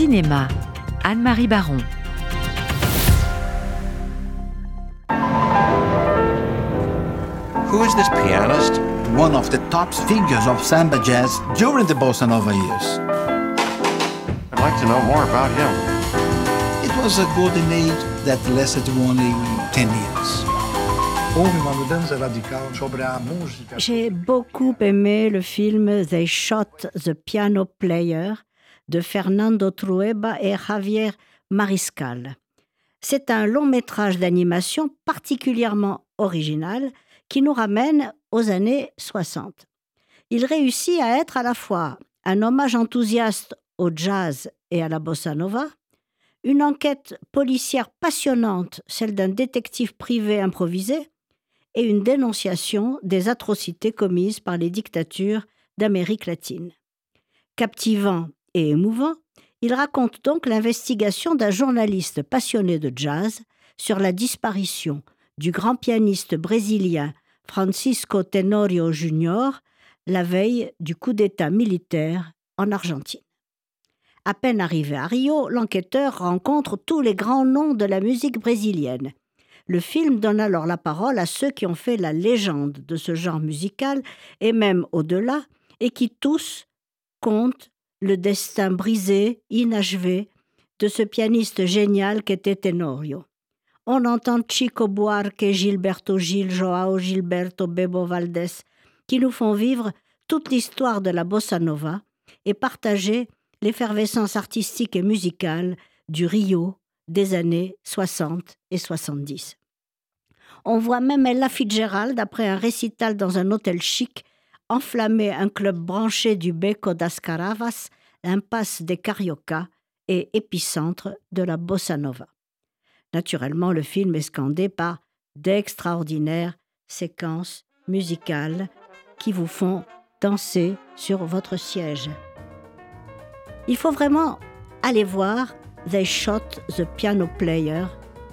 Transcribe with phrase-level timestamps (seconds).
[0.00, 0.48] Cinéma,
[1.04, 1.84] Anne-Marie Baron.
[7.68, 8.80] Who is this pianist?
[9.14, 12.86] One of the top figures of samba jazz during the bossa nova years.
[14.52, 15.72] I'd like to know more about him.
[16.82, 19.34] It was a golden age that lasted only
[19.74, 20.46] 10 years.
[23.76, 28.34] J'ai beaucoup aimé le film They Shot the Piano Player
[28.90, 31.12] de Fernando Trueba et Javier
[31.50, 32.36] Mariscal.
[33.00, 36.92] C'est un long métrage d'animation particulièrement original
[37.28, 39.66] qui nous ramène aux années 60.
[40.30, 44.98] Il réussit à être à la fois un hommage enthousiaste au jazz et à la
[44.98, 45.66] bossa nova,
[46.42, 51.10] une enquête policière passionnante, celle d'un détective privé improvisé,
[51.74, 55.46] et une dénonciation des atrocités commises par les dictatures
[55.78, 56.72] d'Amérique latine.
[57.54, 59.14] Captivant et émouvant,
[59.62, 63.40] il raconte donc l'investigation d'un journaliste passionné de jazz
[63.76, 65.02] sur la disparition
[65.38, 67.12] du grand pianiste brésilien
[67.46, 69.50] Francisco Tenorio Jr.
[70.06, 73.20] la veille du coup d'État militaire en Argentine.
[74.24, 79.12] À peine arrivé à Rio, l'enquêteur rencontre tous les grands noms de la musique brésilienne.
[79.66, 83.14] Le film donne alors la parole à ceux qui ont fait la légende de ce
[83.14, 84.02] genre musical
[84.40, 85.42] et même au-delà,
[85.80, 86.66] et qui tous
[87.20, 87.69] comptent
[88.00, 90.28] le destin brisé, inachevé,
[90.78, 93.24] de ce pianiste génial qu'était Tenorio.
[93.86, 98.62] On entend Chico Buarque, Gilberto Gil, Joao Gilberto, Bebo Valdés,
[99.06, 99.92] qui nous font vivre
[100.28, 102.02] toute l'histoire de la bossa nova
[102.44, 103.28] et partager
[103.62, 105.76] l'effervescence artistique et musicale
[106.08, 106.76] du Rio
[107.08, 109.56] des années 60 et 70.
[110.64, 114.24] On voit même Ella Fitzgerald, après un récital dans un hôtel chic,
[114.70, 117.90] enflammer un club branché du Beco das Caravas,
[118.24, 119.68] impasse des Carioca
[120.08, 122.28] et épicentre de la bossa nova.
[123.12, 124.98] Naturellement, le film est scandé par
[125.36, 128.68] d'extraordinaires séquences musicales
[129.18, 129.84] qui vous font
[130.20, 132.08] danser sur votre siège.
[133.66, 134.38] Il faut vraiment
[134.82, 135.54] aller voir
[135.90, 137.84] They Shot the Piano Player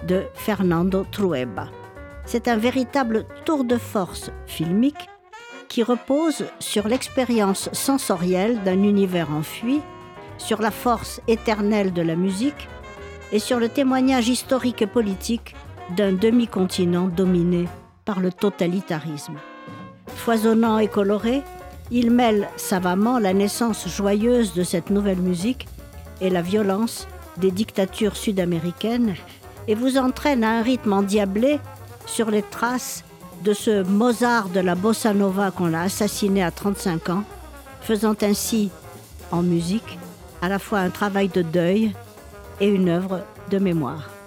[0.06, 1.68] de Fernando Trueba.
[2.24, 5.08] C'est un véritable tour de force filmique
[5.68, 9.80] qui repose sur l'expérience sensorielle d'un univers enfui,
[10.38, 12.68] sur la force éternelle de la musique
[13.32, 15.54] et sur le témoignage historique et politique
[15.96, 17.66] d'un demi-continent dominé
[18.04, 19.38] par le totalitarisme.
[20.06, 21.42] Foisonnant et coloré,
[21.90, 25.66] il mêle savamment la naissance joyeuse de cette nouvelle musique
[26.20, 27.06] et la violence
[27.36, 29.14] des dictatures sud-américaines
[29.68, 31.60] et vous entraîne à un rythme endiablé
[32.06, 33.04] sur les traces
[33.42, 37.24] de ce Mozart de la bossa nova qu'on a assassiné à 35 ans,
[37.80, 38.70] faisant ainsi,
[39.30, 39.98] en musique,
[40.42, 41.92] à la fois un travail de deuil
[42.60, 44.17] et une œuvre de mémoire.